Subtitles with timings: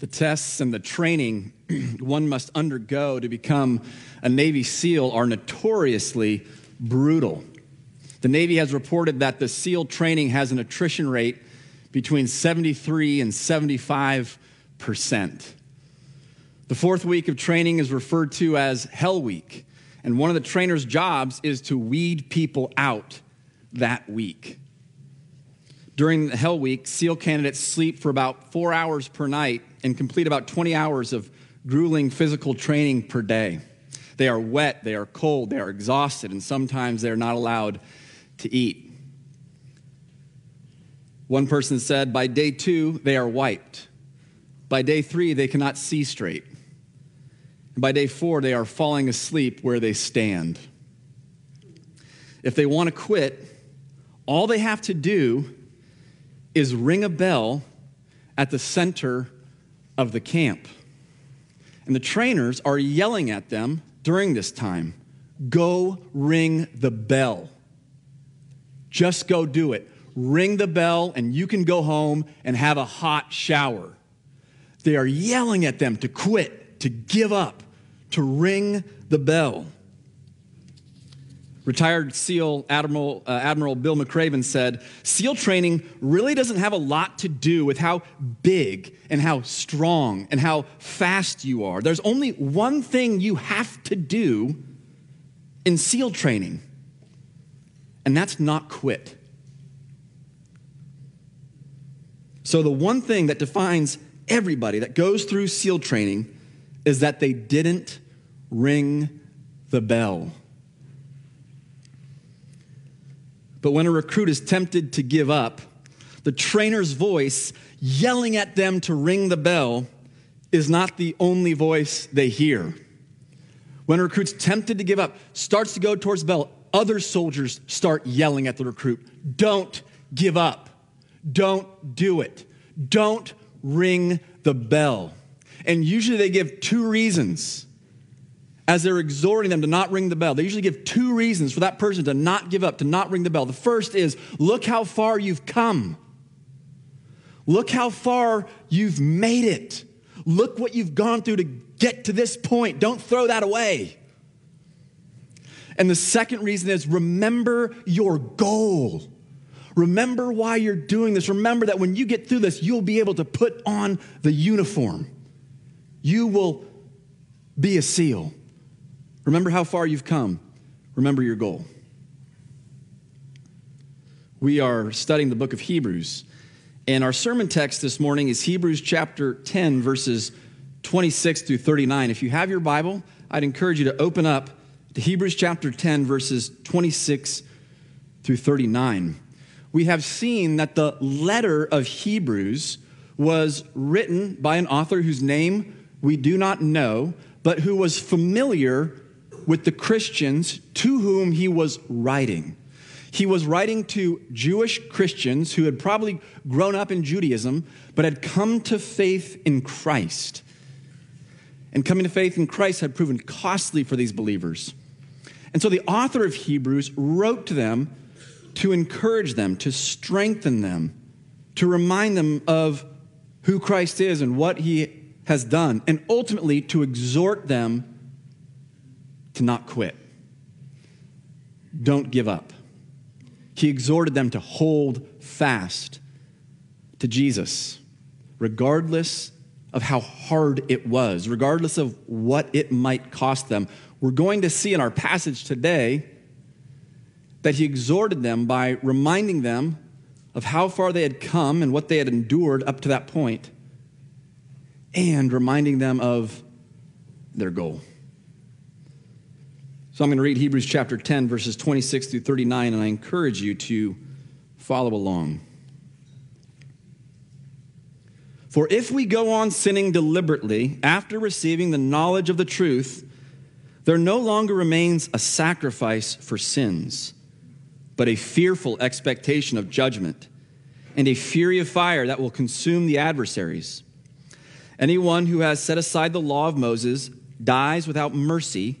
[0.00, 1.52] The tests and the training
[2.00, 3.80] one must undergo to become
[4.22, 6.46] a Navy SEAL are notoriously
[6.80, 7.44] brutal.
[8.20, 11.42] The Navy has reported that the SEAL training has an attrition rate
[11.92, 14.38] between 73 and 75
[14.78, 15.54] percent.
[16.68, 19.64] The fourth week of training is referred to as Hell Week,
[20.02, 23.20] and one of the trainer's jobs is to weed people out
[23.74, 24.58] that week.
[25.96, 30.26] During the Hell Week, SEAL candidates sleep for about four hours per night and complete
[30.26, 31.30] about 20 hours of
[31.66, 33.60] grueling physical training per day.
[34.16, 37.80] They are wet, they are cold, they are exhausted, and sometimes they're not allowed
[38.38, 38.92] to eat.
[41.28, 43.88] One person said, by day two, they are wiped.
[44.68, 46.44] By day three, they cannot see straight.
[47.74, 50.58] And by day four, they are falling asleep where they stand.
[52.42, 53.42] If they want to quit,
[54.26, 55.54] all they have to do
[56.54, 57.62] is ring a bell
[58.36, 59.28] at the center
[59.96, 60.66] of the camp.
[61.86, 64.94] And the trainers are yelling at them during this time
[65.48, 67.48] go ring the bell.
[68.88, 69.90] Just go do it.
[70.14, 73.94] Ring the bell, and you can go home and have a hot shower.
[74.84, 77.64] They are yelling at them to quit, to give up,
[78.10, 79.66] to ring the bell.
[81.64, 87.18] Retired SEAL Admiral, uh, Admiral Bill McRaven said SEAL training really doesn't have a lot
[87.20, 88.02] to do with how
[88.42, 91.80] big and how strong and how fast you are.
[91.80, 94.62] There's only one thing you have to do
[95.64, 96.60] in SEAL training,
[98.04, 99.16] and that's not quit.
[102.42, 103.96] So, the one thing that defines
[104.28, 106.38] everybody that goes through SEAL training
[106.84, 108.00] is that they didn't
[108.50, 109.20] ring
[109.70, 110.30] the bell.
[113.64, 115.62] But when a recruit is tempted to give up,
[116.22, 119.86] the trainer's voice yelling at them to ring the bell
[120.52, 122.74] is not the only voice they hear.
[123.86, 127.62] When a recruit's tempted to give up, starts to go towards the bell, other soldiers
[127.66, 129.00] start yelling at the recruit
[129.38, 129.80] Don't
[130.14, 130.68] give up.
[131.32, 132.44] Don't do it.
[132.90, 135.14] Don't ring the bell.
[135.64, 137.64] And usually they give two reasons
[138.66, 140.34] as they're exhorting them to not ring the bell.
[140.34, 143.22] They usually give two reasons for that person to not give up, to not ring
[143.22, 143.46] the bell.
[143.46, 145.98] The first is look how far you've come.
[147.46, 149.84] Look how far you've made it.
[150.24, 152.78] Look what you've gone through to get to this point.
[152.80, 153.98] Don't throw that away.
[155.76, 159.02] And the second reason is remember your goal.
[159.76, 161.28] Remember why you're doing this.
[161.28, 165.10] Remember that when you get through this, you'll be able to put on the uniform.
[166.00, 166.64] You will
[167.58, 168.32] be a SEAL.
[169.24, 170.38] Remember how far you've come.
[170.94, 171.64] Remember your goal.
[174.38, 176.24] We are studying the book of Hebrews,
[176.86, 180.32] and our sermon text this morning is Hebrews chapter 10, verses
[180.82, 182.10] 26 through 39.
[182.10, 184.50] If you have your Bible, I'd encourage you to open up
[184.92, 187.42] to Hebrews chapter 10, verses 26
[188.22, 189.18] through 39.
[189.72, 192.76] We have seen that the letter of Hebrews
[193.16, 199.00] was written by an author whose name we do not know, but who was familiar
[199.46, 202.56] with the Christians to whom he was writing.
[203.10, 208.22] He was writing to Jewish Christians who had probably grown up in Judaism, but had
[208.22, 210.42] come to faith in Christ.
[211.72, 214.74] And coming to faith in Christ had proven costly for these believers.
[215.52, 217.94] And so the author of Hebrews wrote to them
[218.54, 221.00] to encourage them, to strengthen them,
[221.54, 222.84] to remind them of
[223.42, 227.93] who Christ is and what he has done, and ultimately to exhort them
[229.34, 229.96] to not quit.
[231.82, 232.52] Don't give up.
[233.54, 236.00] He exhorted them to hold fast
[236.98, 237.78] to Jesus,
[238.38, 239.32] regardless
[239.72, 243.68] of how hard it was, regardless of what it might cost them.
[244.00, 246.06] We're going to see in our passage today
[247.42, 249.78] that he exhorted them by reminding them
[250.34, 253.50] of how far they had come and what they had endured up to that point,
[254.94, 256.42] and reminding them of
[257.34, 257.80] their goal.
[259.94, 263.40] So I'm going to read Hebrews chapter 10, verses 26 through 39, and I encourage
[263.40, 263.94] you to
[264.56, 265.40] follow along.
[268.48, 273.08] For if we go on sinning deliberately after receiving the knowledge of the truth,
[273.84, 277.14] there no longer remains a sacrifice for sins,
[277.94, 280.26] but a fearful expectation of judgment
[280.96, 283.84] and a fury of fire that will consume the adversaries.
[284.76, 287.10] Anyone who has set aside the law of Moses
[287.40, 288.80] dies without mercy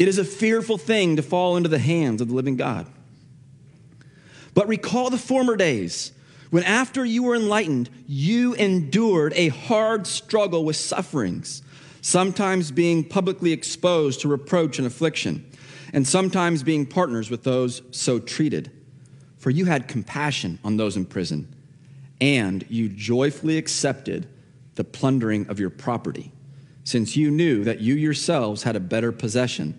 [0.00, 2.86] It is a fearful thing to fall into the hands of the living God.
[4.54, 6.12] But recall the former days
[6.48, 11.60] when, after you were enlightened, you endured a hard struggle with sufferings,
[12.00, 15.44] sometimes being publicly exposed to reproach and affliction,
[15.92, 18.72] and sometimes being partners with those so treated.
[19.36, 21.54] For you had compassion on those in prison,
[22.22, 24.26] and you joyfully accepted
[24.76, 26.32] the plundering of your property,
[26.84, 29.78] since you knew that you yourselves had a better possession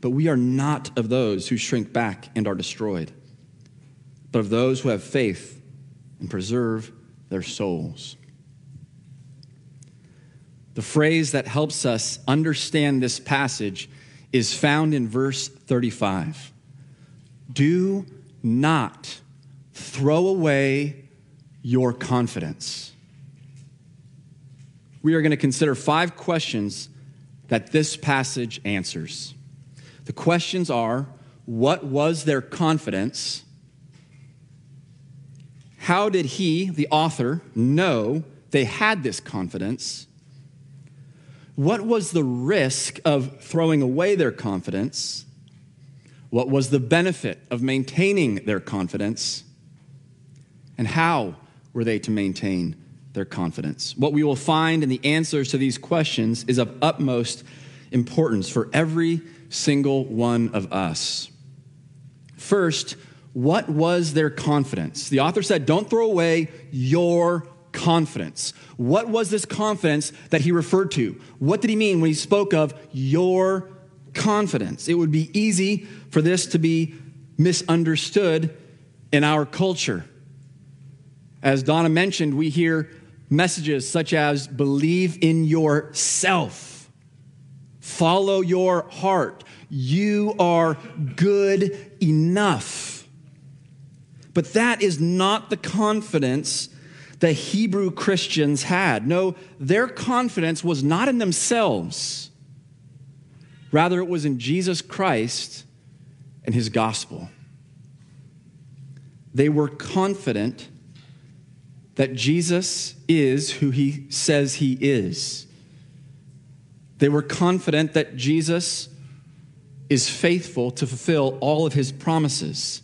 [0.00, 3.12] But we are not of those who shrink back and are destroyed,
[4.30, 5.60] but of those who have faith
[6.20, 6.92] and preserve
[7.28, 8.16] their souls.
[10.74, 13.90] The phrase that helps us understand this passage
[14.32, 16.52] is found in verse 35.
[17.52, 18.06] Do
[18.42, 19.20] not
[19.72, 21.08] throw away
[21.62, 22.92] your confidence.
[25.02, 26.88] We are going to consider five questions
[27.48, 29.34] that this passage answers.
[30.08, 31.06] The questions are
[31.44, 33.44] what was their confidence?
[35.76, 40.06] How did he, the author, know they had this confidence?
[41.56, 45.26] What was the risk of throwing away their confidence?
[46.30, 49.44] What was the benefit of maintaining their confidence?
[50.78, 51.34] And how
[51.74, 52.76] were they to maintain
[53.12, 53.94] their confidence?
[53.94, 57.44] What we will find in the answers to these questions is of utmost
[57.92, 61.30] importance for every single one of us.
[62.36, 62.96] First,
[63.32, 65.08] what was their confidence?
[65.08, 68.52] The author said, Don't throw away your confidence.
[68.76, 71.20] What was this confidence that he referred to?
[71.38, 73.68] What did he mean when he spoke of your
[74.14, 74.88] confidence?
[74.88, 76.94] It would be easy for this to be
[77.36, 78.56] misunderstood
[79.12, 80.04] in our culture.
[81.42, 82.90] As Donna mentioned, we hear
[83.30, 86.67] messages such as believe in yourself
[87.88, 89.42] Follow your heart.
[89.70, 90.76] You are
[91.16, 93.08] good enough.
[94.34, 96.68] But that is not the confidence
[97.18, 99.08] the Hebrew Christians had.
[99.08, 102.30] No, their confidence was not in themselves,
[103.72, 105.64] rather, it was in Jesus Christ
[106.44, 107.30] and his gospel.
[109.34, 110.68] They were confident
[111.96, 115.47] that Jesus is who he says he is.
[116.98, 118.88] They were confident that Jesus
[119.88, 122.82] is faithful to fulfill all of his promises.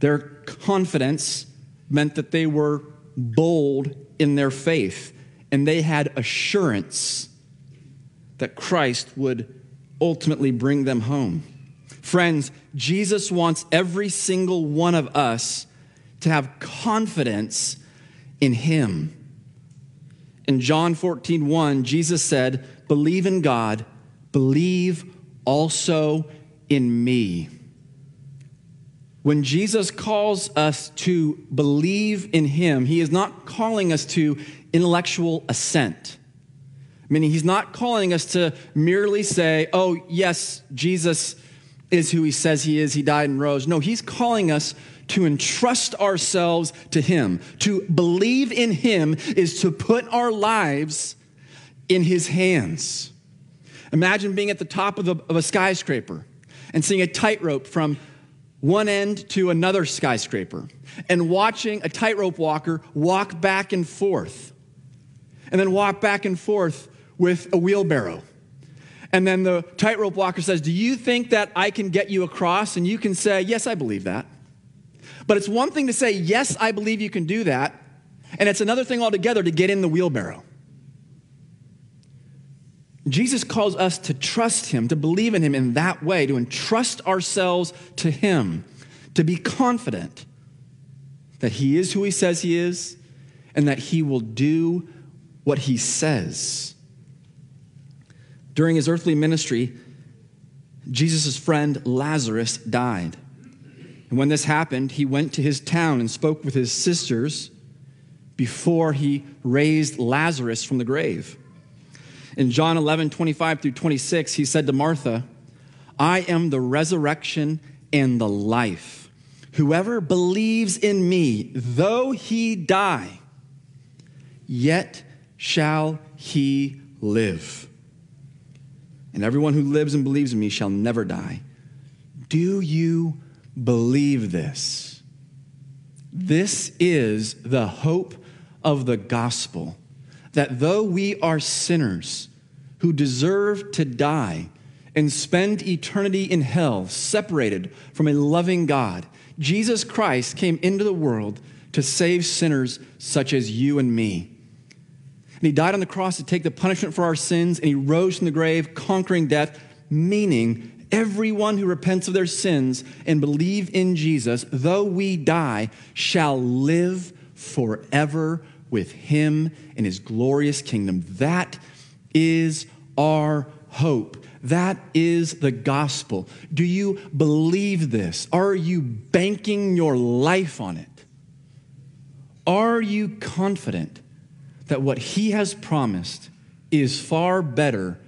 [0.00, 1.46] Their confidence
[1.88, 2.82] meant that they were
[3.16, 5.16] bold in their faith
[5.52, 7.28] and they had assurance
[8.38, 9.60] that Christ would
[10.00, 11.44] ultimately bring them home.
[11.86, 15.66] Friends, Jesus wants every single one of us
[16.20, 17.76] to have confidence
[18.40, 19.21] in him.
[20.46, 23.84] In John 14, 1, Jesus said, Believe in God,
[24.32, 25.04] believe
[25.44, 26.26] also
[26.68, 27.48] in me.
[29.22, 34.36] When Jesus calls us to believe in him, he is not calling us to
[34.72, 36.18] intellectual assent.
[37.08, 41.36] Meaning, he's not calling us to merely say, oh, yes, Jesus
[41.90, 43.68] is who he says he is, he died and rose.
[43.68, 44.74] No, he's calling us
[45.12, 47.40] to entrust ourselves to Him.
[47.60, 51.16] To believe in Him is to put our lives
[51.88, 53.12] in His hands.
[53.92, 56.24] Imagine being at the top of, of a skyscraper
[56.72, 57.98] and seeing a tightrope from
[58.60, 60.68] one end to another skyscraper
[61.10, 64.52] and watching a tightrope walker walk back and forth
[65.50, 66.88] and then walk back and forth
[67.18, 68.22] with a wheelbarrow.
[69.12, 72.78] And then the tightrope walker says, Do you think that I can get you across?
[72.78, 74.24] And you can say, Yes, I believe that.
[75.26, 77.74] But it's one thing to say, Yes, I believe you can do that.
[78.38, 80.42] And it's another thing altogether to get in the wheelbarrow.
[83.08, 87.04] Jesus calls us to trust him, to believe in him in that way, to entrust
[87.06, 88.64] ourselves to him,
[89.14, 90.24] to be confident
[91.40, 92.96] that he is who he says he is,
[93.54, 94.88] and that he will do
[95.44, 96.74] what he says.
[98.54, 99.74] During his earthly ministry,
[100.90, 103.16] Jesus' friend Lazarus died.
[104.12, 107.50] And when this happened, he went to his town and spoke with his sisters
[108.36, 111.38] before he raised Lazarus from the grave.
[112.36, 115.24] In John 11, 25 through 26, he said to Martha,
[115.98, 117.58] I am the resurrection
[117.90, 119.10] and the life.
[119.52, 123.18] Whoever believes in me, though he die,
[124.46, 125.04] yet
[125.38, 127.66] shall he live.
[129.14, 131.40] And everyone who lives and believes in me shall never die.
[132.28, 133.22] Do you
[133.60, 135.02] believe this?
[136.12, 138.14] This is the hope
[138.62, 139.76] of the gospel
[140.32, 142.28] that though we are sinners
[142.78, 144.48] who deserve to die
[144.94, 149.06] and spend eternity in hell, separated from a loving God,
[149.38, 151.40] Jesus Christ came into the world
[151.72, 154.30] to save sinners such as you and me.
[155.34, 157.74] And he died on the cross to take the punishment for our sins, and he
[157.74, 159.58] rose from the grave, conquering death,
[159.90, 166.40] meaning everyone who repents of their sins and believe in Jesus, though we die, shall
[166.40, 171.04] live forever with him in his glorious kingdom.
[171.08, 171.58] That
[172.14, 174.24] is our hope.
[174.42, 176.28] That is the gospel.
[176.52, 178.28] Do you believe this?
[178.32, 180.88] Are you banking your life on it?
[182.46, 184.00] Are you confident
[184.66, 186.28] that what he has promised
[186.70, 188.00] is far better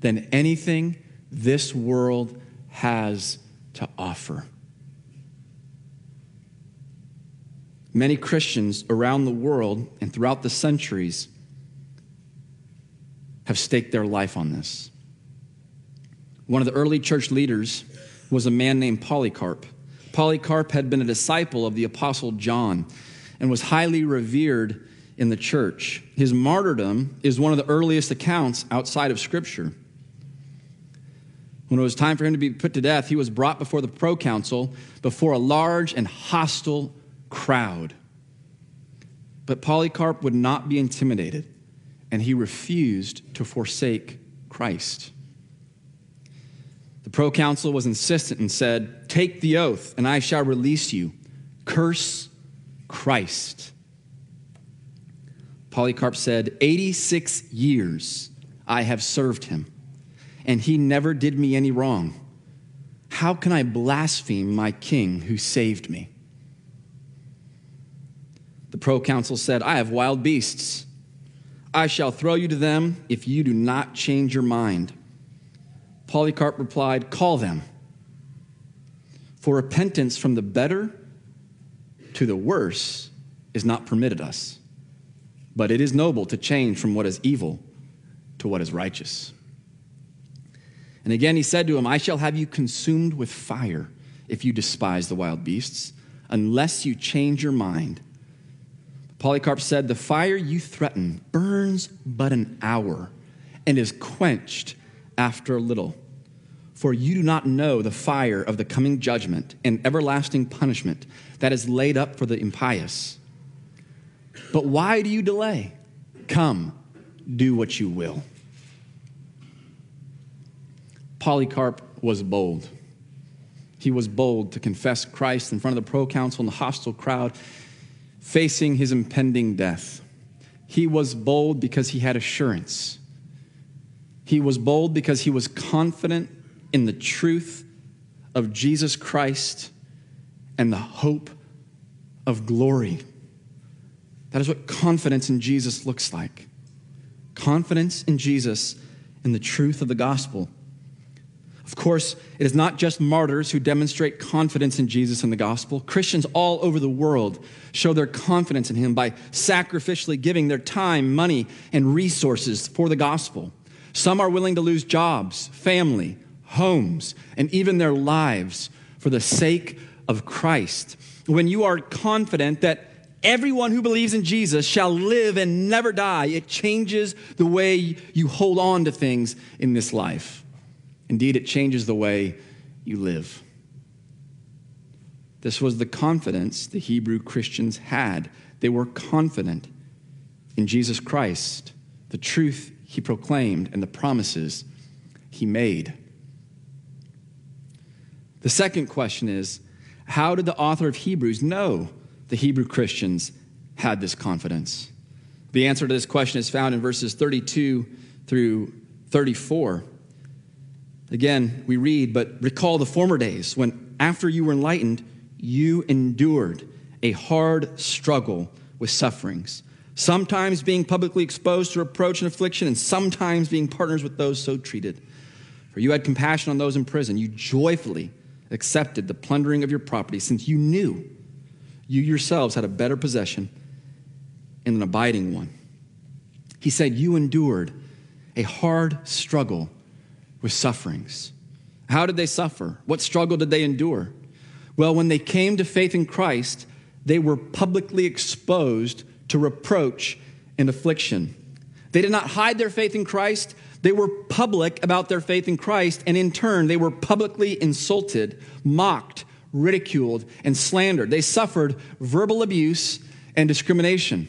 [0.00, 0.96] than anything
[1.32, 3.38] this world has
[3.74, 4.44] to offer?
[7.94, 11.28] Many Christians around the world and throughout the centuries
[13.44, 14.90] have staked their life on this.
[16.46, 17.84] One of the early church leaders
[18.30, 19.66] was a man named Polycarp.
[20.12, 22.86] Polycarp had been a disciple of the Apostle John
[23.40, 26.02] and was highly revered in the church.
[26.14, 29.72] His martyrdom is one of the earliest accounts outside of Scripture.
[31.72, 33.80] When it was time for him to be put to death, he was brought before
[33.80, 36.94] the proconsul, before a large and hostile
[37.30, 37.94] crowd.
[39.46, 41.48] But Polycarp would not be intimidated,
[42.10, 45.12] and he refused to forsake Christ.
[47.04, 51.14] The proconsul was insistent and said, Take the oath, and I shall release you.
[51.64, 52.28] Curse
[52.86, 53.72] Christ.
[55.70, 58.28] Polycarp said, 86 years
[58.66, 59.71] I have served him,
[60.44, 62.14] and he never did me any wrong.
[63.10, 66.08] How can I blaspheme my king who saved me?
[68.70, 70.86] The proconsul said, I have wild beasts.
[71.74, 74.92] I shall throw you to them if you do not change your mind.
[76.06, 77.62] Polycarp replied, Call them.
[79.40, 80.90] For repentance from the better
[82.14, 83.10] to the worse
[83.54, 84.58] is not permitted us,
[85.54, 87.58] but it is noble to change from what is evil
[88.38, 89.32] to what is righteous.
[91.04, 93.88] And again he said to him, I shall have you consumed with fire
[94.28, 95.92] if you despise the wild beasts,
[96.28, 98.00] unless you change your mind
[99.22, 103.08] Polycarp said, The fire you threaten burns but an hour
[103.64, 104.74] and is quenched
[105.16, 105.94] after a little.
[106.74, 111.06] For you do not know the fire of the coming judgment and everlasting punishment
[111.38, 113.18] that is laid up for the impious.
[114.52, 115.72] But why do you delay?
[116.26, 116.76] Come,
[117.36, 118.24] do what you will.
[121.22, 122.68] Polycarp was bold.
[123.78, 127.36] He was bold to confess Christ in front of the proconsul and the hostile crowd
[128.18, 130.00] facing his impending death.
[130.66, 132.98] He was bold because he had assurance.
[134.24, 136.28] He was bold because he was confident
[136.72, 137.64] in the truth
[138.34, 139.70] of Jesus Christ
[140.58, 141.30] and the hope
[142.26, 142.98] of glory.
[144.30, 146.48] That is what confidence in Jesus looks like.
[147.36, 148.74] Confidence in Jesus
[149.22, 150.48] and the truth of the gospel.
[151.72, 155.80] Of course, it is not just martyrs who demonstrate confidence in Jesus and the gospel.
[155.80, 161.14] Christians all over the world show their confidence in him by sacrificially giving their time,
[161.14, 163.54] money, and resources for the gospel.
[163.94, 169.78] Some are willing to lose jobs, family, homes, and even their lives for the sake
[170.08, 170.98] of Christ.
[171.24, 172.86] When you are confident that
[173.22, 178.28] everyone who believes in Jesus shall live and never die, it changes the way you
[178.28, 180.41] hold on to things in this life.
[181.08, 182.36] Indeed, it changes the way
[182.84, 183.42] you live.
[185.42, 188.30] This was the confidence the Hebrew Christians had.
[188.60, 189.68] They were confident
[190.56, 191.72] in Jesus Christ,
[192.10, 194.64] the truth he proclaimed, and the promises
[195.30, 195.94] he made.
[198.40, 199.60] The second question is
[200.04, 201.88] how did the author of Hebrews know
[202.28, 203.32] the Hebrew Christians
[203.76, 204.90] had this confidence?
[205.52, 207.86] The answer to this question is found in verses 32
[208.26, 208.72] through
[209.10, 209.84] 34.
[211.12, 215.04] Again, we read, but recall the former days when, after you were enlightened,
[215.38, 216.66] you endured
[217.02, 219.62] a hard struggle with sufferings,
[219.94, 224.56] sometimes being publicly exposed to reproach and affliction, and sometimes being partners with those so
[224.56, 225.02] treated.
[225.72, 227.18] For you had compassion on those in prison.
[227.18, 228.10] You joyfully
[228.50, 231.04] accepted the plundering of your property, since you knew
[231.88, 233.50] you yourselves had a better possession
[234.64, 235.50] and an abiding one.
[236.58, 237.70] He said, You endured
[238.34, 239.68] a hard struggle
[240.42, 241.32] with sufferings.
[241.88, 242.78] How did they suffer?
[242.86, 244.10] What struggle did they endure?
[244.76, 246.66] Well, when they came to faith in Christ,
[247.04, 250.18] they were publicly exposed to reproach
[250.58, 251.34] and affliction.
[251.92, 253.54] They did not hide their faith in Christ.
[253.82, 258.42] They were public about their faith in Christ, and in turn, they were publicly insulted,
[258.64, 261.10] mocked, ridiculed, and slandered.
[261.10, 263.00] They suffered verbal abuse
[263.36, 264.28] and discrimination.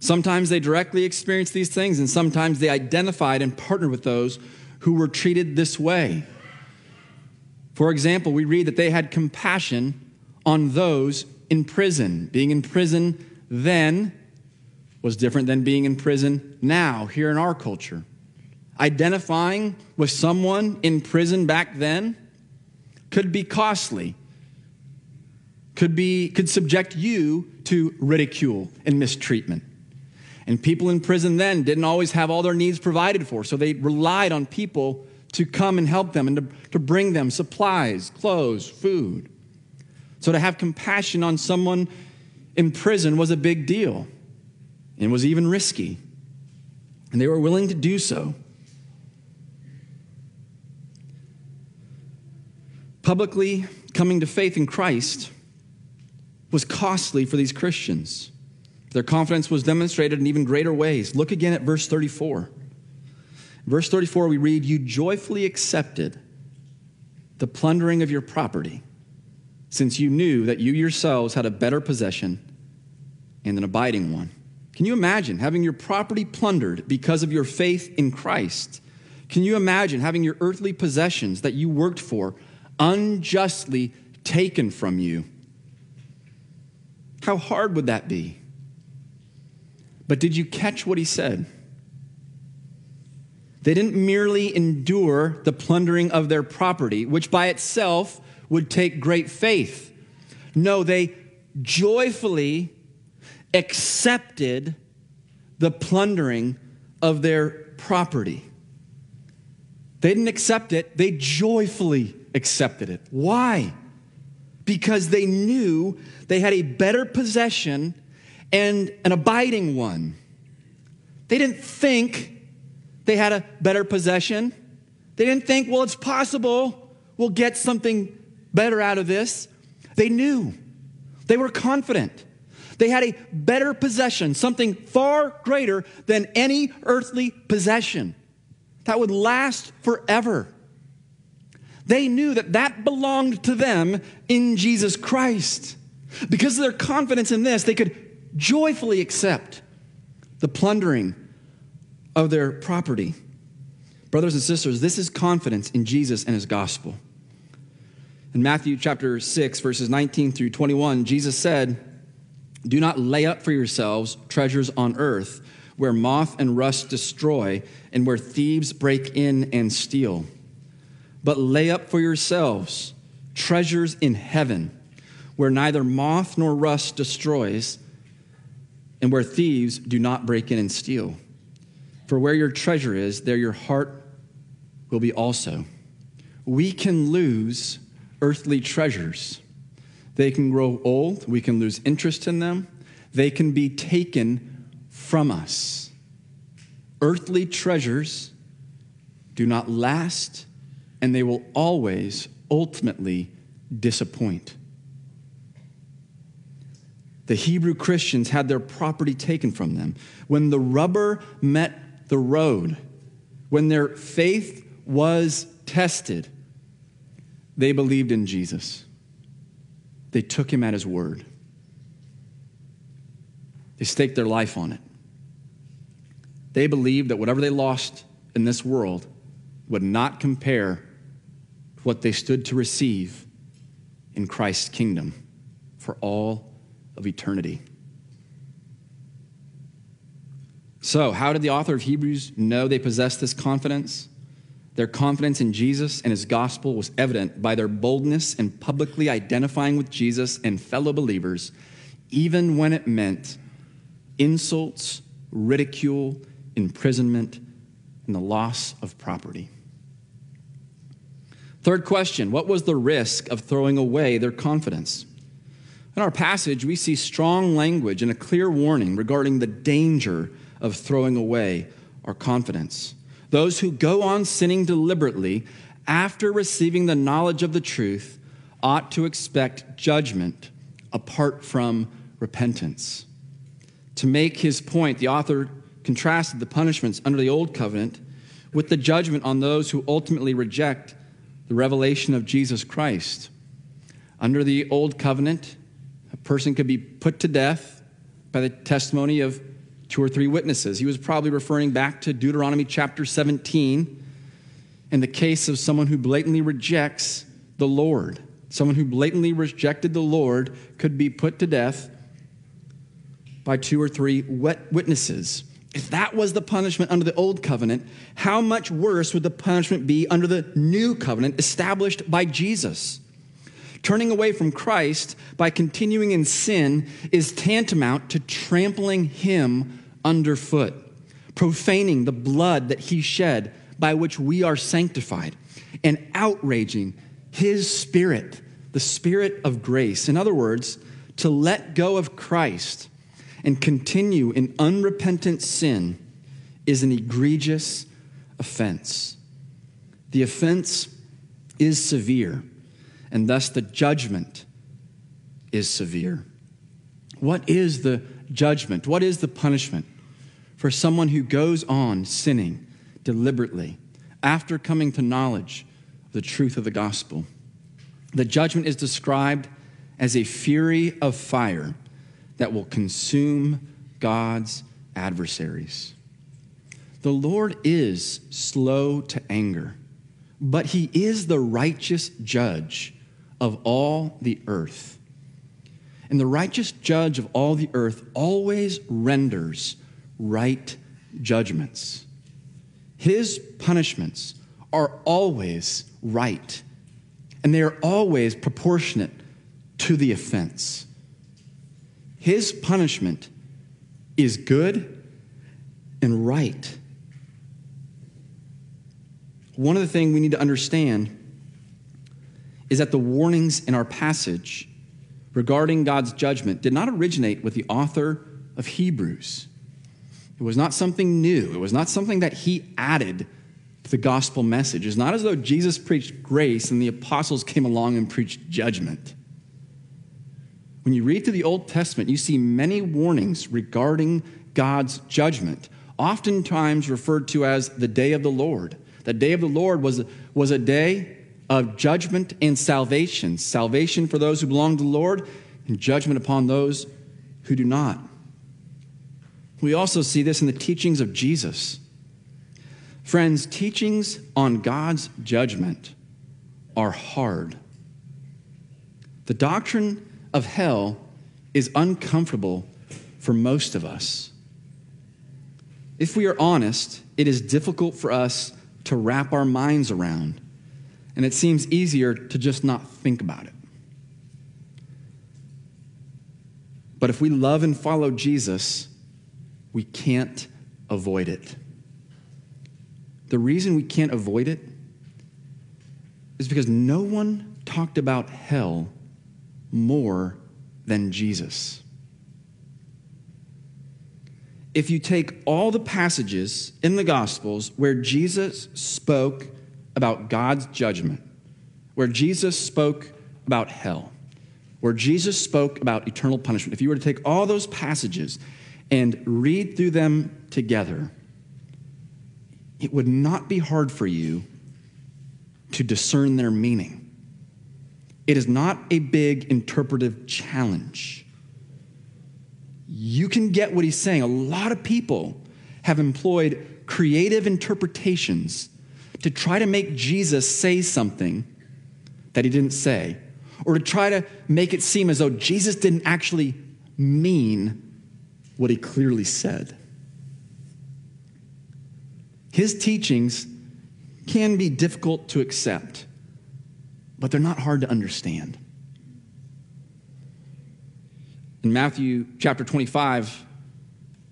[0.00, 4.38] Sometimes they directly experienced these things, and sometimes they identified and partnered with those
[4.86, 6.22] who were treated this way.
[7.74, 10.12] For example, we read that they had compassion
[10.46, 12.28] on those in prison.
[12.30, 14.12] Being in prison then
[15.02, 18.04] was different than being in prison now, here in our culture.
[18.78, 22.16] Identifying with someone in prison back then
[23.10, 24.14] could be costly,
[25.74, 29.64] could, be, could subject you to ridicule and mistreatment.
[30.46, 33.72] And people in prison then didn't always have all their needs provided for, so they
[33.74, 38.68] relied on people to come and help them and to, to bring them supplies, clothes,
[38.68, 39.28] food.
[40.20, 41.88] So to have compassion on someone
[42.56, 44.06] in prison was a big deal
[44.98, 45.98] and was even risky.
[47.12, 48.34] And they were willing to do so.
[53.02, 55.30] Publicly coming to faith in Christ
[56.50, 58.30] was costly for these Christians.
[58.96, 61.14] Their confidence was demonstrated in even greater ways.
[61.14, 62.48] Look again at verse 34.
[63.66, 66.18] Verse 34, we read, You joyfully accepted
[67.36, 68.82] the plundering of your property,
[69.68, 72.40] since you knew that you yourselves had a better possession
[73.44, 74.30] and an abiding one.
[74.72, 78.80] Can you imagine having your property plundered because of your faith in Christ?
[79.28, 82.34] Can you imagine having your earthly possessions that you worked for
[82.80, 83.92] unjustly
[84.24, 85.26] taken from you?
[87.24, 88.38] How hard would that be?
[90.08, 91.46] But did you catch what he said?
[93.62, 99.28] They didn't merely endure the plundering of their property, which by itself would take great
[99.28, 99.92] faith.
[100.54, 101.14] No, they
[101.60, 102.72] joyfully
[103.52, 104.76] accepted
[105.58, 106.56] the plundering
[107.02, 108.44] of their property.
[110.00, 113.00] They didn't accept it, they joyfully accepted it.
[113.10, 113.72] Why?
[114.64, 117.94] Because they knew they had a better possession
[118.56, 120.16] and an abiding one.
[121.28, 122.32] They didn't think
[123.04, 124.54] they had a better possession.
[125.16, 128.16] They didn't think, well, it's possible we'll get something
[128.54, 129.46] better out of this.
[129.96, 130.54] They knew.
[131.26, 132.24] They were confident.
[132.78, 138.14] They had a better possession, something far greater than any earthly possession
[138.84, 140.48] that would last forever.
[141.84, 145.76] They knew that that belonged to them in Jesus Christ.
[146.30, 148.05] Because of their confidence in this, they could
[148.36, 149.62] joyfully accept
[150.40, 151.14] the plundering
[152.14, 153.14] of their property.
[154.10, 156.94] Brothers and sisters, this is confidence in Jesus and his gospel.
[158.34, 161.78] In Matthew chapter 6, verses 19 through 21, Jesus said,
[162.66, 165.40] Do not lay up for yourselves treasures on earth
[165.76, 170.24] where moth and rust destroy and where thieves break in and steal.
[171.22, 172.94] But lay up for yourselves
[173.34, 174.70] treasures in heaven
[175.36, 177.78] where neither moth nor rust destroys
[179.00, 181.14] and where thieves do not break in and steal.
[182.06, 184.04] For where your treasure is, there your heart
[184.90, 185.64] will be also.
[186.44, 187.78] We can lose
[188.22, 189.40] earthly treasures.
[190.14, 192.68] They can grow old, we can lose interest in them,
[193.12, 195.90] they can be taken from us.
[197.02, 198.32] Earthly treasures
[199.34, 200.46] do not last,
[201.02, 203.30] and they will always ultimately
[203.78, 204.54] disappoint.
[207.26, 209.96] The Hebrew Christians had their property taken from them.
[210.28, 212.76] When the rubber met the road,
[213.48, 216.28] when their faith was tested,
[217.56, 218.84] they believed in Jesus.
[220.12, 221.26] They took him at his word.
[223.76, 224.80] They staked their life on it.
[226.52, 229.06] They believed that whatever they lost in this world
[229.68, 230.76] would not compare
[231.76, 233.26] to what they stood to receive
[234.14, 235.12] in Christ's kingdom
[235.76, 236.55] for all
[236.96, 237.62] of eternity.
[240.80, 244.08] So, how did the author of Hebrews know they possessed this confidence?
[244.76, 249.76] Their confidence in Jesus and his gospel was evident by their boldness in publicly identifying
[249.76, 251.50] with Jesus and fellow believers,
[252.10, 253.38] even when it meant
[254.18, 256.20] insults, ridicule,
[256.54, 257.40] imprisonment,
[258.06, 259.48] and the loss of property.
[261.62, 265.06] Third question What was the risk of throwing away their confidence?
[265.96, 270.30] In our passage, we see strong language and a clear warning regarding the danger
[270.60, 271.68] of throwing away
[272.04, 272.94] our confidence.
[273.30, 275.46] Those who go on sinning deliberately
[275.88, 278.18] after receiving the knowledge of the truth
[278.62, 280.50] ought to expect judgment
[280.92, 281.88] apart from
[282.20, 283.06] repentance.
[283.96, 285.48] To make his point, the author
[285.82, 288.00] contrasted the punishments under the old covenant
[288.52, 290.94] with the judgment on those who ultimately reject
[291.48, 293.30] the revelation of Jesus Christ.
[294.20, 295.56] Under the old covenant,
[296.26, 297.82] person could be put to death
[298.32, 299.40] by the testimony of
[299.88, 300.78] two or three witnesses.
[300.78, 304.04] He was probably referring back to Deuteronomy chapter 17
[304.90, 307.24] in the case of someone who blatantly rejects
[307.58, 308.22] the Lord.
[308.50, 311.90] Someone who blatantly rejected the Lord could be put to death
[313.44, 315.44] by two or three wet witnesses.
[315.74, 319.86] If that was the punishment under the old covenant, how much worse would the punishment
[319.86, 323.00] be under the new covenant established by Jesus?
[323.86, 330.74] Turning away from Christ by continuing in sin is tantamount to trampling him underfoot,
[331.36, 335.36] profaning the blood that he shed by which we are sanctified,
[335.84, 336.94] and outraging
[337.30, 338.40] his spirit,
[338.72, 340.08] the spirit of grace.
[340.08, 340.78] In other words,
[341.18, 342.88] to let go of Christ
[343.44, 345.96] and continue in unrepentant sin
[346.66, 347.86] is an egregious
[348.40, 349.16] offense.
[350.10, 350.88] The offense
[351.60, 352.42] is severe,
[353.10, 354.44] and thus the judgment
[355.52, 356.24] is severe.
[357.20, 358.86] What is the judgment?
[358.86, 359.86] What is the punishment
[360.56, 362.66] for someone who goes on sinning
[363.02, 363.78] deliberately
[364.22, 365.66] after coming to knowledge
[366.06, 367.24] of the truth of the gospel?
[368.12, 369.48] The judgment is described
[369.98, 371.74] as a fury of fire
[372.36, 374.62] that will consume God's
[374.94, 375.94] adversaries.
[377.02, 379.76] The Lord is slow to anger,
[380.40, 382.94] but he is the righteous judge
[383.40, 384.98] of all the earth.
[386.08, 389.76] And the righteous judge of all the earth always renders
[390.18, 390.76] right
[391.20, 392.06] judgments.
[392.96, 394.34] His punishments
[394.72, 396.62] are always right,
[397.42, 399.10] and they are always proportionate
[399.78, 400.86] to the offense.
[402.16, 403.28] His punishment
[404.16, 405.04] is good
[406.02, 406.78] and right.
[409.56, 411.25] One of the things we need to understand
[412.68, 414.68] is that the warnings in our passage
[415.34, 418.26] regarding God's judgment did not originate with the author
[418.56, 419.48] of Hebrews.
[420.38, 423.26] It was not something new, it was not something that he added
[423.84, 424.86] to the gospel message.
[424.86, 429.14] It's not as though Jesus preached grace and the apostles came along and preached judgment.
[430.82, 434.22] When you read through the Old Testament, you see many warnings regarding
[434.54, 438.76] God's judgment, oftentimes referred to as the day of the Lord.
[439.04, 441.15] The day of the Lord was, was a day
[441.48, 445.28] of judgment and salvation salvation for those who belong to the Lord,
[445.66, 446.86] and judgment upon those
[447.42, 447.98] who do not.
[449.60, 451.80] We also see this in the teachings of Jesus.
[453.02, 455.94] Friends, teachings on God's judgment
[456.76, 457.56] are hard.
[459.26, 460.98] The doctrine of hell
[461.54, 462.66] is uncomfortable
[463.18, 464.30] for most of us.
[465.98, 468.52] If we are honest, it is difficult for us
[468.84, 470.40] to wrap our minds around,
[471.16, 473.54] and it seems easier to just not think about it.
[476.98, 478.88] But if we love and follow Jesus,
[479.72, 480.46] we can't
[480.88, 481.56] avoid it.
[483.28, 484.60] The reason we can't avoid it
[486.38, 488.88] is because no one talked about hell
[489.72, 490.36] more
[490.84, 491.82] than Jesus.
[494.74, 499.46] If you take all the passages in the Gospels where Jesus spoke
[499.96, 501.22] about God's judgment,
[501.94, 503.10] where Jesus spoke
[503.46, 504.12] about hell,
[504.80, 508.38] where Jesus spoke about eternal punishment, if you were to take all those passages
[508.90, 511.10] and read through them together,
[512.78, 514.44] it would not be hard for you
[515.72, 517.02] to discern their meaning.
[518.26, 521.26] It is not a big interpretive challenge.
[522.86, 524.22] You can get what he's saying.
[524.22, 525.40] A lot of people
[525.82, 528.68] have employed creative interpretations
[529.22, 531.46] to try to make Jesus say something
[532.32, 533.16] that he didn't say,
[533.64, 536.54] or to try to make it seem as though Jesus didn't actually
[536.98, 537.82] mean
[538.56, 539.76] what he clearly said.
[542.52, 543.46] His teachings
[544.26, 546.06] can be difficult to accept,
[547.18, 548.58] but they're not hard to understand.
[551.62, 553.44] In Matthew chapter 25,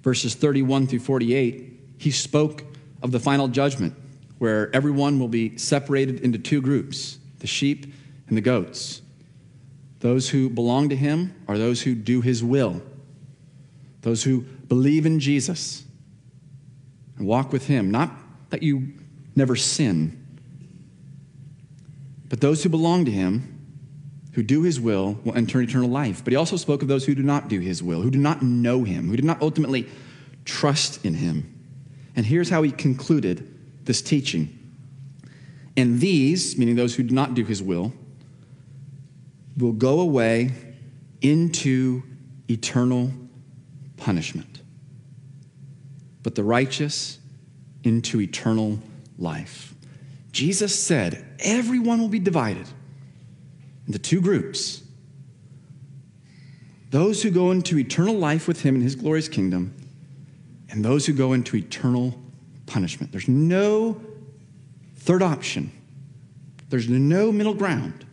[0.03, 2.65] verses 31 through 48, he spoke
[3.03, 3.95] of the final judgment
[4.39, 7.93] where everyone will be separated into two groups the sheep
[8.29, 9.03] and the goats.
[10.01, 12.83] Those who belong to him are those who do his will,
[14.03, 15.85] those who believe in Jesus
[17.17, 17.91] and walk with him.
[17.91, 18.11] Not
[18.51, 18.93] that you
[19.37, 20.21] never sin,
[22.29, 23.51] but those who belong to him,
[24.33, 26.25] who do his will, will enter eternal life.
[26.25, 28.43] But he also spoke of those who do not do his will, who do not
[28.43, 29.89] know him, who do not ultimately
[30.45, 31.51] trust in him.
[32.17, 33.54] And here's how he concluded
[33.85, 34.59] this teaching.
[35.77, 37.93] And these, meaning those who do not do his will,
[39.57, 40.53] will go away
[41.21, 42.03] into
[42.49, 43.13] eternal
[43.97, 44.61] punishment,
[46.23, 47.19] but the righteous
[47.83, 48.79] into eternal
[49.19, 49.75] life.
[50.33, 52.67] Jesus said, Everyone will be divided
[53.87, 54.83] into two groups
[56.91, 59.75] those who go into eternal life with him in his glorious kingdom,
[60.71, 62.15] and those who go into eternal
[62.75, 63.13] punishment.
[63.13, 64.01] There's no
[64.97, 65.71] third option,
[66.71, 68.05] there's no middle ground.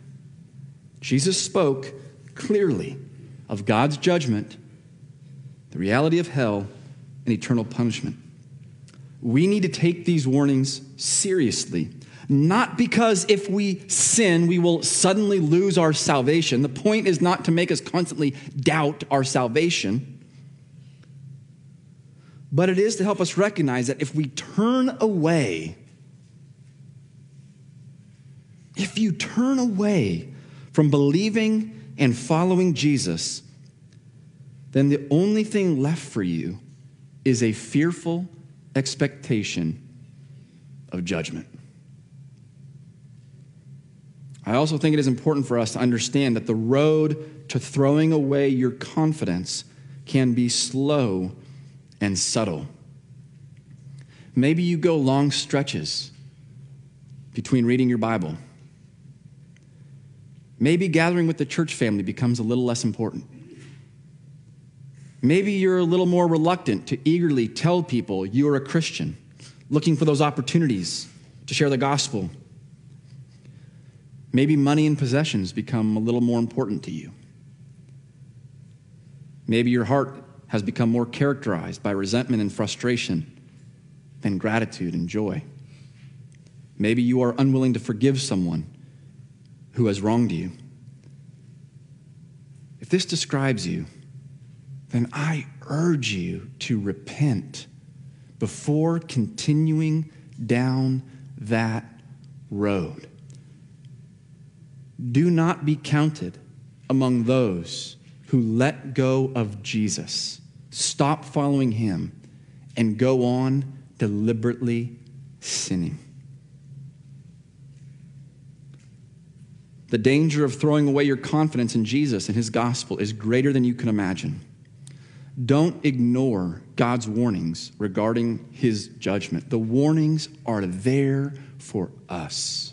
[1.00, 1.92] Jesus spoke
[2.36, 2.96] clearly
[3.48, 4.56] of God's judgment,
[5.72, 6.68] the reality of hell,
[7.24, 8.16] and eternal punishment.
[9.20, 11.90] We need to take these warnings seriously.
[12.28, 16.62] Not because if we sin, we will suddenly lose our salvation.
[16.62, 20.21] The point is not to make us constantly doubt our salvation,
[22.52, 25.74] but it is to help us recognize that if we turn away,
[28.76, 30.28] if you turn away
[30.72, 33.42] from believing and following Jesus,
[34.72, 36.58] then the only thing left for you
[37.24, 38.28] is a fearful
[38.76, 39.80] expectation
[40.90, 41.46] of judgment.
[44.44, 48.12] I also think it is important for us to understand that the road to throwing
[48.12, 49.64] away your confidence
[50.04, 51.32] can be slow
[52.02, 52.66] and subtle.
[54.34, 56.10] Maybe you go long stretches
[57.32, 58.36] between reading your Bible
[60.62, 63.24] Maybe gathering with the church family becomes a little less important.
[65.20, 69.16] Maybe you're a little more reluctant to eagerly tell people you're a Christian,
[69.70, 71.08] looking for those opportunities
[71.48, 72.30] to share the gospel.
[74.32, 77.10] Maybe money and possessions become a little more important to you.
[79.48, 80.21] Maybe your heart
[80.52, 83.40] has become more characterized by resentment and frustration
[84.20, 85.42] than gratitude and joy.
[86.76, 88.66] Maybe you are unwilling to forgive someone
[89.72, 90.52] who has wronged you.
[92.80, 93.86] If this describes you,
[94.90, 97.66] then I urge you to repent
[98.38, 100.12] before continuing
[100.44, 101.02] down
[101.38, 101.86] that
[102.50, 103.08] road.
[105.12, 106.36] Do not be counted
[106.90, 110.41] among those who let go of Jesus,
[110.72, 112.20] stop following him,
[112.76, 114.96] and go on deliberately
[115.40, 115.98] sinning.
[119.88, 123.62] The danger of throwing away your confidence in Jesus and his gospel is greater than
[123.62, 124.40] you can imagine.
[125.44, 129.50] Don't ignore God's warnings regarding his judgment.
[129.50, 132.72] The warnings are there for us.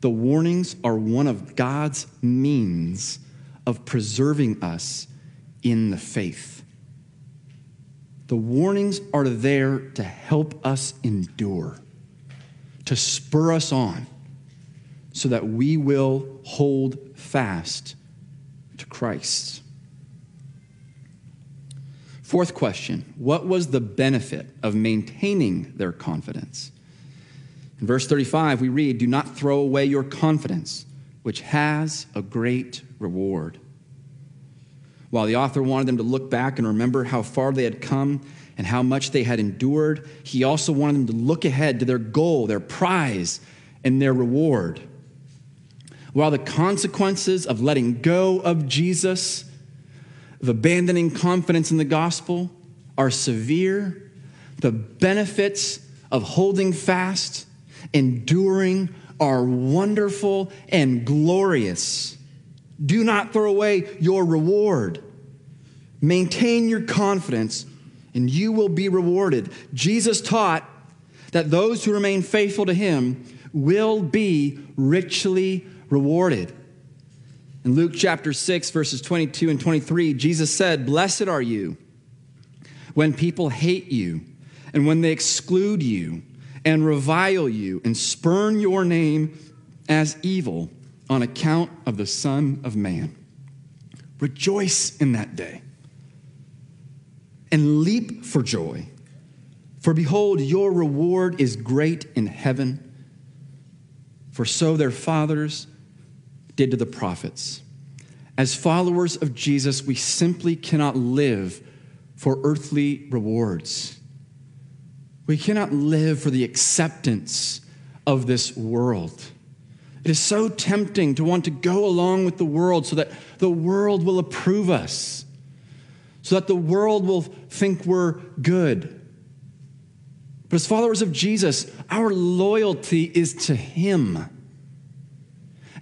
[0.00, 3.18] The warnings are one of God's means
[3.66, 5.06] of preserving us
[5.62, 6.53] in the faith.
[8.26, 11.78] The warnings are there to help us endure,
[12.86, 14.06] to spur us on
[15.12, 17.94] so that we will hold fast
[18.78, 19.62] to Christ.
[22.22, 26.72] Fourth question What was the benefit of maintaining their confidence?
[27.80, 30.86] In verse 35, we read, Do not throw away your confidence,
[31.22, 33.58] which has a great reward.
[35.14, 38.20] While the author wanted them to look back and remember how far they had come
[38.58, 41.98] and how much they had endured, he also wanted them to look ahead to their
[41.98, 43.38] goal, their prize,
[43.84, 44.80] and their reward.
[46.14, 49.44] While the consequences of letting go of Jesus,
[50.42, 52.50] of abandoning confidence in the gospel,
[52.98, 54.10] are severe,
[54.62, 55.78] the benefits
[56.10, 57.46] of holding fast,
[57.92, 62.18] enduring, are wonderful and glorious.
[62.84, 65.03] Do not throw away your reward.
[66.04, 67.64] Maintain your confidence,
[68.12, 69.50] and you will be rewarded.
[69.72, 70.68] Jesus taught
[71.32, 76.54] that those who remain faithful to him will be richly rewarded.
[77.64, 81.78] In Luke chapter 6, verses 22 and 23, Jesus said, Blessed are you
[82.92, 84.20] when people hate you
[84.74, 86.22] and when they exclude you
[86.66, 89.38] and revile you and spurn your name
[89.88, 90.68] as evil
[91.08, 93.16] on account of the Son of Man.
[94.20, 95.62] Rejoice in that day
[97.54, 98.84] and leap for joy.
[99.78, 103.06] For behold, your reward is great in heaven.
[104.32, 105.68] For so their fathers
[106.56, 107.62] did to the prophets.
[108.36, 111.62] As followers of Jesus, we simply cannot live
[112.16, 114.00] for earthly rewards.
[115.28, 117.60] We cannot live for the acceptance
[118.04, 119.22] of this world.
[120.02, 123.48] It is so tempting to want to go along with the world so that the
[123.48, 125.24] world will approve us,
[126.24, 129.02] so that the world will think we're good.
[130.48, 134.30] But as followers of Jesus, our loyalty is to Him.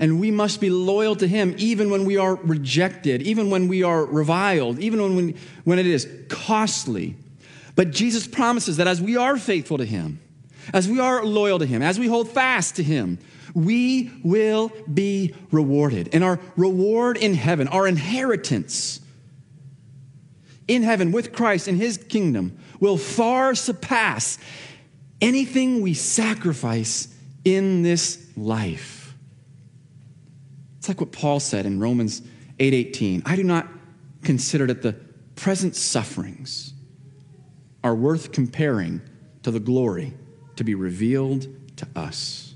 [0.01, 3.85] And we must be loyal to Him even when we are rejected, even when we
[3.85, 7.15] are reviled, even when, we, when it is costly.
[7.77, 10.21] But Jesus promises that as we are faithful to Him,
[10.75, 13.21] as we are loyal to Him, as we hold fast to Him,
[13.55, 16.09] we will be rewarded.
[16.13, 19.02] And our reward in heaven, our inheritance
[20.69, 24.39] in heaven with Christ in His kingdom, will far surpass
[25.21, 27.09] anything we sacrifice
[27.45, 29.15] in this life.
[30.79, 32.23] It's like what Paul said in Romans
[32.59, 33.23] 8:18.
[33.25, 33.69] I do not
[34.23, 34.95] consider that the
[35.37, 36.75] present sufferings
[37.85, 39.01] are worth comparing
[39.43, 40.15] to the glory
[40.57, 41.47] to be revealed
[41.77, 42.55] to us.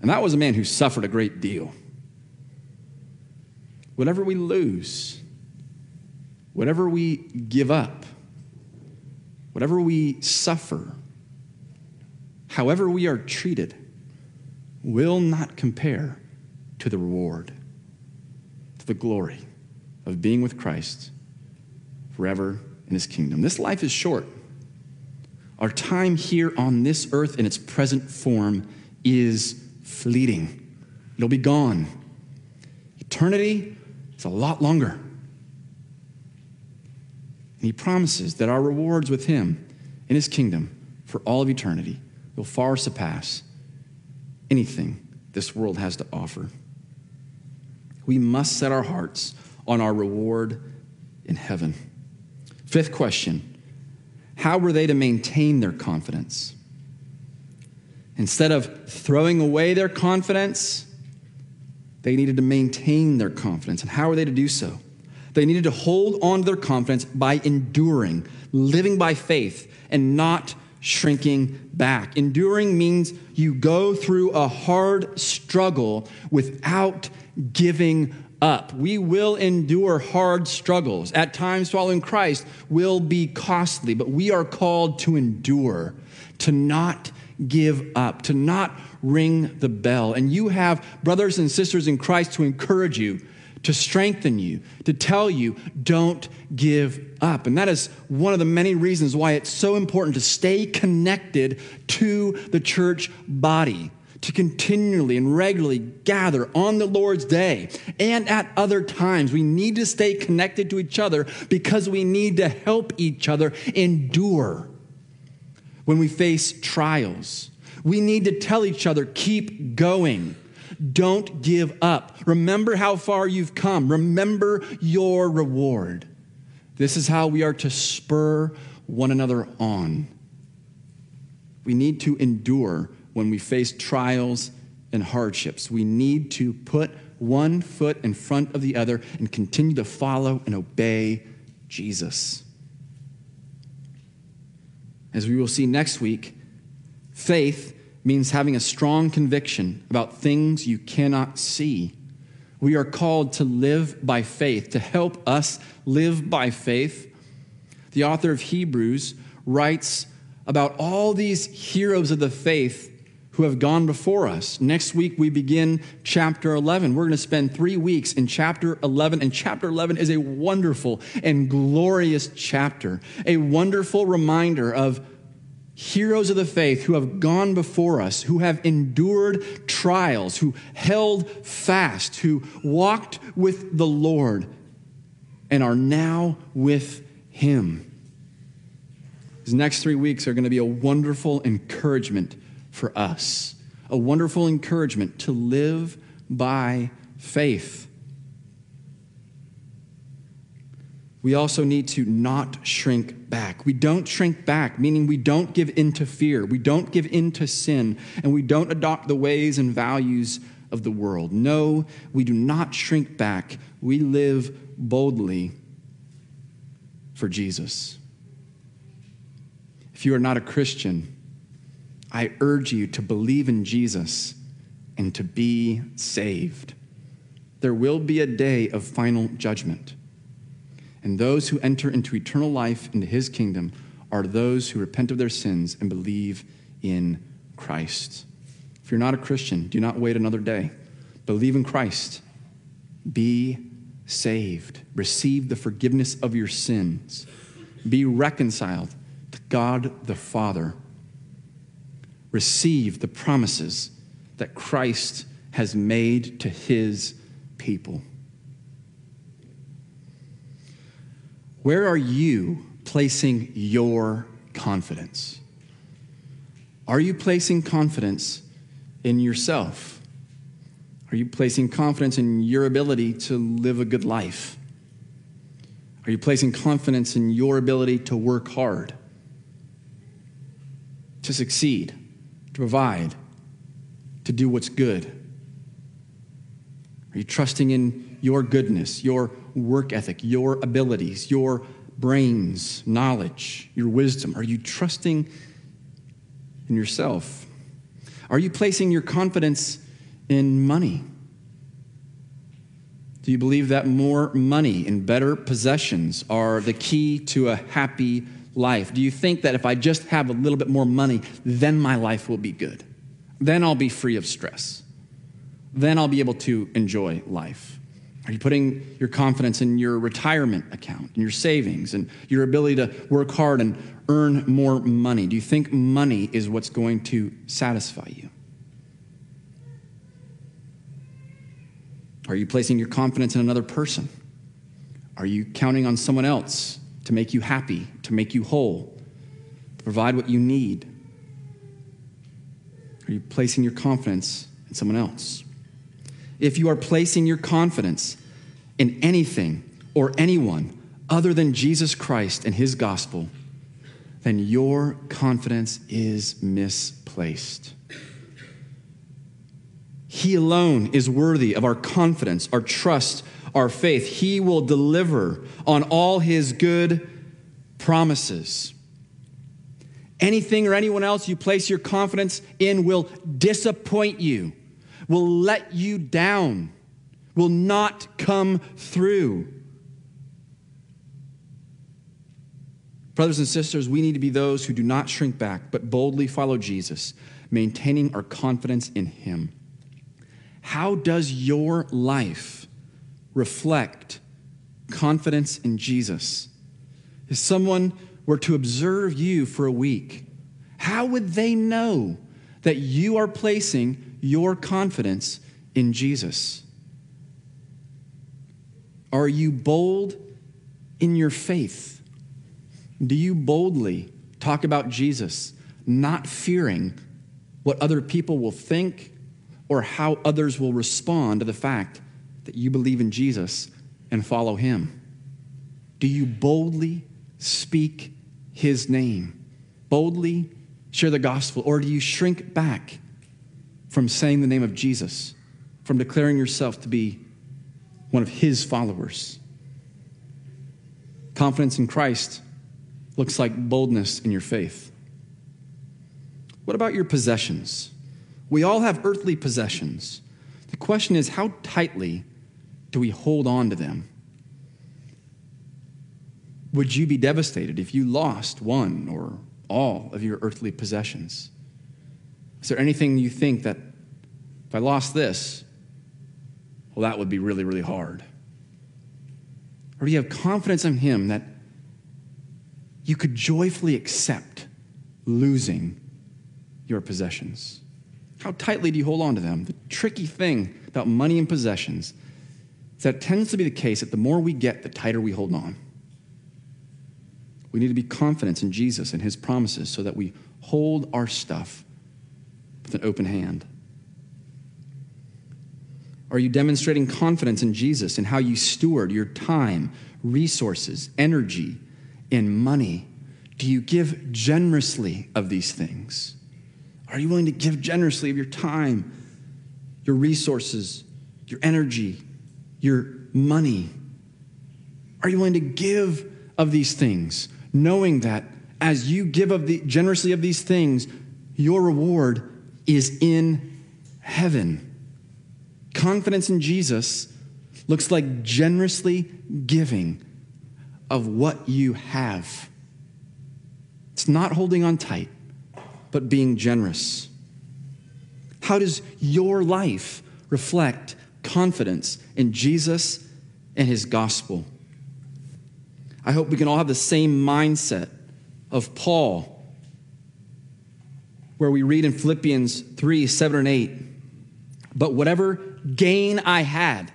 [0.00, 1.72] And that was a man who suffered a great deal.
[3.96, 5.19] Whatever we lose,
[6.52, 8.04] whatever we give up,
[9.52, 10.94] whatever we suffer,
[12.48, 13.74] however we are treated,
[14.82, 16.20] will not compare
[16.78, 17.52] to the reward,
[18.78, 19.38] to the glory
[20.06, 21.10] of being with Christ
[22.16, 23.42] forever in his kingdom.
[23.42, 24.26] This life is short.
[25.58, 28.66] Our time here on this earth in its present form
[29.04, 30.76] is fleeting,
[31.16, 31.86] it'll be gone.
[32.98, 33.76] Eternity
[34.16, 34.98] is a lot longer.
[37.60, 39.68] And he promises that our rewards with him
[40.08, 42.00] in his kingdom for all of eternity
[42.34, 43.42] will far surpass
[44.50, 46.48] anything this world has to offer.
[48.06, 49.34] We must set our hearts
[49.66, 50.72] on our reward
[51.26, 51.74] in heaven.
[52.64, 53.62] Fifth question
[54.36, 56.54] How were they to maintain their confidence?
[58.16, 60.86] Instead of throwing away their confidence,
[62.02, 63.82] they needed to maintain their confidence.
[63.82, 64.78] And how were they to do so?
[65.34, 70.54] They needed to hold on to their confidence by enduring, living by faith, and not
[70.80, 72.16] shrinking back.
[72.16, 77.10] Enduring means you go through a hard struggle without
[77.52, 78.72] giving up.
[78.72, 81.12] We will endure hard struggles.
[81.12, 85.94] At times, following Christ will be costly, but we are called to endure,
[86.38, 87.12] to not
[87.46, 90.12] give up, to not ring the bell.
[90.12, 93.20] And you have brothers and sisters in Christ to encourage you,
[93.62, 97.46] to strengthen you, to tell you, don't give up.
[97.46, 101.60] And that is one of the many reasons why it's so important to stay connected
[101.88, 103.90] to the church body
[104.22, 109.32] to continually and regularly gather on the Lord's day and at other times.
[109.32, 113.52] We need to stay connected to each other because we need to help each other
[113.74, 114.68] endure
[115.84, 117.50] when we face trials.
[117.82, 120.36] We need to tell each other, keep going.
[120.92, 122.16] Don't give up.
[122.24, 123.90] Remember how far you've come.
[123.90, 126.06] Remember your reward.
[126.76, 128.52] This is how we are to spur
[128.86, 130.08] one another on.
[131.64, 134.50] We need to endure when we face trials
[134.92, 135.70] and hardships.
[135.70, 140.42] We need to put one foot in front of the other and continue to follow
[140.46, 141.26] and obey
[141.68, 142.42] Jesus.
[145.12, 146.36] As we will see next week,
[147.12, 151.94] faith means having a strong conviction about things you cannot see.
[152.60, 154.70] We are called to live by faith.
[154.70, 157.14] To help us live by faith,
[157.92, 159.14] the author of Hebrews
[159.46, 160.06] writes
[160.46, 162.88] about all these heroes of the faith
[163.32, 164.60] who have gone before us.
[164.60, 166.94] Next week, we begin chapter 11.
[166.94, 171.00] We're going to spend three weeks in chapter 11, and chapter 11 is a wonderful
[171.22, 175.00] and glorious chapter, a wonderful reminder of
[175.80, 181.26] heroes of the faith who have gone before us, who have endured trials, who held
[181.46, 184.46] fast, who walked with the Lord,
[185.50, 187.90] and are now with Him.
[189.44, 192.36] These next three weeks are going to be a wonderful encouragement
[192.70, 193.54] for us,
[193.88, 195.96] a wonderful encouragement to live
[196.28, 197.89] by faith.
[201.22, 203.66] We also need to not shrink back.
[203.66, 207.32] We don't shrink back, meaning we don't give in to fear, we don't give in
[207.32, 210.40] to sin, and we don't adopt the ways and values
[210.70, 211.32] of the world.
[211.32, 213.58] No, we do not shrink back.
[213.82, 215.52] We live boldly
[217.14, 217.98] for Jesus.
[219.92, 221.14] If you are not a Christian,
[222.10, 224.34] I urge you to believe in Jesus
[224.96, 226.74] and to be saved.
[227.60, 229.94] There will be a day of final judgment.
[231.02, 233.72] And those who enter into eternal life into his kingdom
[234.12, 236.44] are those who repent of their sins and believe
[236.82, 237.22] in
[237.56, 238.26] Christ.
[238.82, 240.70] If you're not a Christian, do not wait another day.
[241.26, 242.22] Believe in Christ.
[243.10, 243.58] Be
[244.06, 244.80] saved.
[244.94, 247.26] Receive the forgiveness of your sins.
[247.88, 248.94] Be reconciled
[249.30, 250.74] to God the Father.
[252.32, 253.90] Receive the promises
[254.38, 257.14] that Christ has made to his
[257.58, 258.02] people.
[261.62, 265.40] Where are you placing your confidence?
[266.88, 268.42] Are you placing confidence
[269.04, 270.00] in yourself?
[271.12, 274.56] Are you placing confidence in your ability to live a good life?
[276.06, 278.94] Are you placing confidence in your ability to work hard,
[281.22, 281.94] to succeed,
[282.54, 283.14] to provide,
[284.24, 285.06] to do what's good?
[287.12, 291.66] Are you trusting in your goodness, your work ethic, your abilities, your
[291.98, 294.34] brains, knowledge, your wisdom?
[294.36, 295.28] Are you trusting
[296.68, 297.46] in yourself?
[298.30, 299.78] Are you placing your confidence
[300.28, 301.02] in money?
[303.22, 308.26] Do you believe that more money and better possessions are the key to a happy
[308.54, 308.94] life?
[308.94, 311.96] Do you think that if I just have a little bit more money, then my
[311.96, 312.84] life will be good?
[313.40, 314.82] Then I'll be free of stress.
[315.72, 317.79] Then I'll be able to enjoy life.
[318.30, 322.76] Are you putting your confidence in your retirement account, in your savings, and your ability
[322.76, 323.76] to work hard and
[324.08, 325.26] earn more money?
[325.26, 328.30] Do you think money is what's going to satisfy you?
[332.28, 334.08] Are you placing your confidence in another person?
[335.16, 338.96] Are you counting on someone else to make you happy, to make you whole,
[339.78, 340.86] to provide what you need?
[343.08, 345.42] Are you placing your confidence in someone else?
[346.40, 348.16] if you are placing your confidence
[348.80, 349.62] in anything
[349.94, 350.76] or anyone
[351.10, 353.28] other than Jesus Christ and his gospel,
[354.22, 357.74] then your confidence is misplaced.
[360.08, 363.22] He alone is worthy of our confidence, our trust,
[363.54, 364.06] our faith.
[364.06, 367.06] He will deliver on all his good
[367.76, 368.72] promises.
[370.20, 373.08] Anything or anyone else you place your confidence in will
[373.38, 374.52] disappoint you
[375.10, 376.72] will let you down,
[377.40, 379.50] will not come through.
[383.14, 386.26] Brothers and sisters, we need to be those who do not shrink back, but boldly
[386.26, 387.14] follow Jesus,
[387.50, 389.54] maintaining our confidence in Him.
[390.60, 392.66] How does your life
[393.32, 394.20] reflect
[394.90, 396.50] confidence in Jesus?
[397.28, 397.94] If someone
[398.26, 400.26] were to observe you for a week,
[400.76, 402.18] how would they know
[402.62, 405.40] that you are placing your confidence
[405.74, 406.64] in Jesus?
[409.12, 410.14] Are you bold
[411.00, 412.02] in your faith?
[413.04, 415.52] Do you boldly talk about Jesus,
[415.86, 416.98] not fearing
[417.62, 419.12] what other people will think
[419.68, 422.00] or how others will respond to the fact
[422.44, 423.70] that you believe in Jesus
[424.10, 425.00] and follow him?
[425.98, 427.04] Do you boldly
[427.38, 428.12] speak
[428.52, 429.44] his name?
[429.88, 430.50] Boldly
[430.90, 431.62] share the gospel?
[431.64, 432.98] Or do you shrink back
[433.88, 435.34] from saying the name of Jesus,
[435.84, 437.20] from declaring yourself to be
[438.10, 439.38] one of his followers.
[441.34, 442.42] Confidence in Christ
[443.16, 444.92] looks like boldness in your faith.
[446.64, 447.90] What about your possessions?
[448.48, 450.20] We all have earthly possessions.
[450.70, 452.24] The question is how tightly
[452.90, 454.08] do we hold on to them?
[456.72, 459.38] Would you be devastated if you lost one or
[459.68, 461.50] all of your earthly possessions?
[462.62, 463.76] Is there anything you think that
[464.68, 465.64] if I lost this,
[467.00, 468.22] well, that would be really, really hard?
[469.98, 471.40] Or do you have confidence in Him that
[473.06, 474.66] you could joyfully accept
[475.24, 475.98] losing
[476.84, 477.80] your possessions?
[478.40, 479.64] How tightly do you hold on to them?
[479.64, 482.12] The tricky thing about money and possessions
[482.98, 485.22] is that it tends to be the case that the more we get, the tighter
[485.22, 485.76] we hold on.
[487.72, 491.26] We need to be confident in Jesus and his promises so that we hold our
[491.26, 491.82] stuff
[492.82, 493.64] with an open hand.
[496.30, 501.78] Are you demonstrating confidence in Jesus and how you steward your time, resources, energy,
[502.30, 503.08] and money?
[503.58, 506.36] Do you give generously of these things?
[507.08, 509.12] Are you willing to give generously of your time,
[510.04, 511.04] your resources,
[511.46, 512.22] your energy,
[512.80, 513.90] your money?
[515.22, 518.44] Are you willing to give of these things, knowing that
[518.80, 521.08] as you give of the, generously of these things,
[521.56, 523.84] your reward is in
[524.20, 524.89] heaven?
[525.94, 527.32] Confidence in Jesus
[527.88, 529.22] looks like generously
[529.66, 530.24] giving
[531.10, 532.70] of what you have.
[534.12, 535.28] It's not holding on tight,
[536.10, 537.28] but being generous.
[538.62, 543.26] How does your life reflect confidence in Jesus
[543.74, 544.64] and his gospel?
[546.24, 548.08] I hope we can all have the same mindset
[548.70, 549.64] of Paul,
[551.58, 553.90] where we read in Philippians 3 7 and 8,
[554.94, 557.12] but whatever gain I had,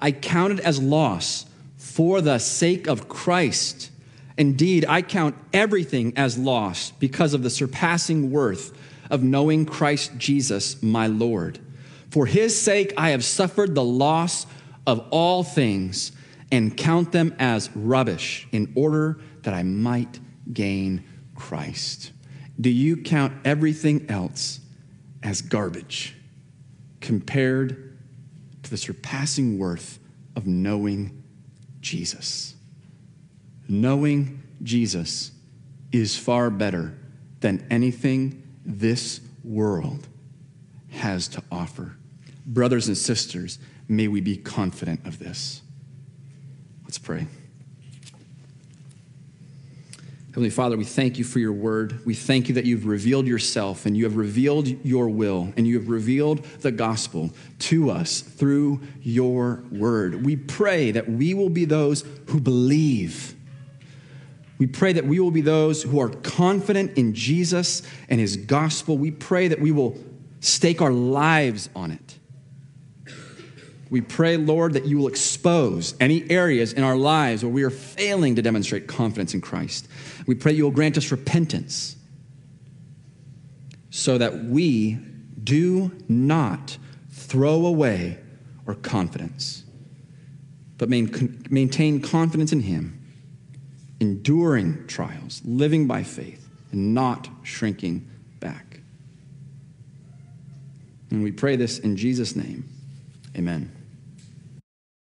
[0.00, 1.46] I counted as loss
[1.76, 3.90] for the sake of Christ.
[4.36, 8.76] Indeed, I count everything as loss because of the surpassing worth
[9.10, 11.58] of knowing Christ Jesus, my Lord.
[12.10, 14.46] For his sake, I have suffered the loss
[14.86, 16.12] of all things
[16.50, 20.20] and count them as rubbish in order that I might
[20.52, 21.04] gain
[21.34, 22.12] Christ.
[22.60, 24.60] Do you count everything else
[25.22, 26.16] as garbage
[27.00, 27.87] compared
[28.68, 29.98] to the surpassing worth
[30.36, 31.24] of knowing
[31.80, 32.54] Jesus.
[33.66, 35.32] Knowing Jesus
[35.90, 36.94] is far better
[37.40, 40.06] than anything this world
[40.90, 41.96] has to offer.
[42.44, 43.58] Brothers and sisters,
[43.88, 45.62] may we be confident of this.
[46.84, 47.26] Let's pray.
[50.28, 52.04] Heavenly Father, we thank you for your word.
[52.04, 55.78] We thank you that you've revealed yourself and you have revealed your will and you
[55.78, 60.24] have revealed the gospel to us through your word.
[60.26, 63.34] We pray that we will be those who believe.
[64.58, 68.98] We pray that we will be those who are confident in Jesus and his gospel.
[68.98, 69.96] We pray that we will
[70.40, 72.18] stake our lives on it.
[73.90, 77.70] We pray, Lord, that you will expose any areas in our lives where we are
[77.70, 79.88] failing to demonstrate confidence in Christ.
[80.26, 81.96] We pray you will grant us repentance
[83.90, 84.98] so that we
[85.42, 86.76] do not
[87.10, 88.18] throw away
[88.66, 89.64] our confidence,
[90.76, 93.02] but maintain confidence in Him,
[94.00, 98.06] enduring trials, living by faith, and not shrinking
[98.40, 98.80] back.
[101.10, 102.68] And we pray this in Jesus' name.
[103.34, 103.72] Amen.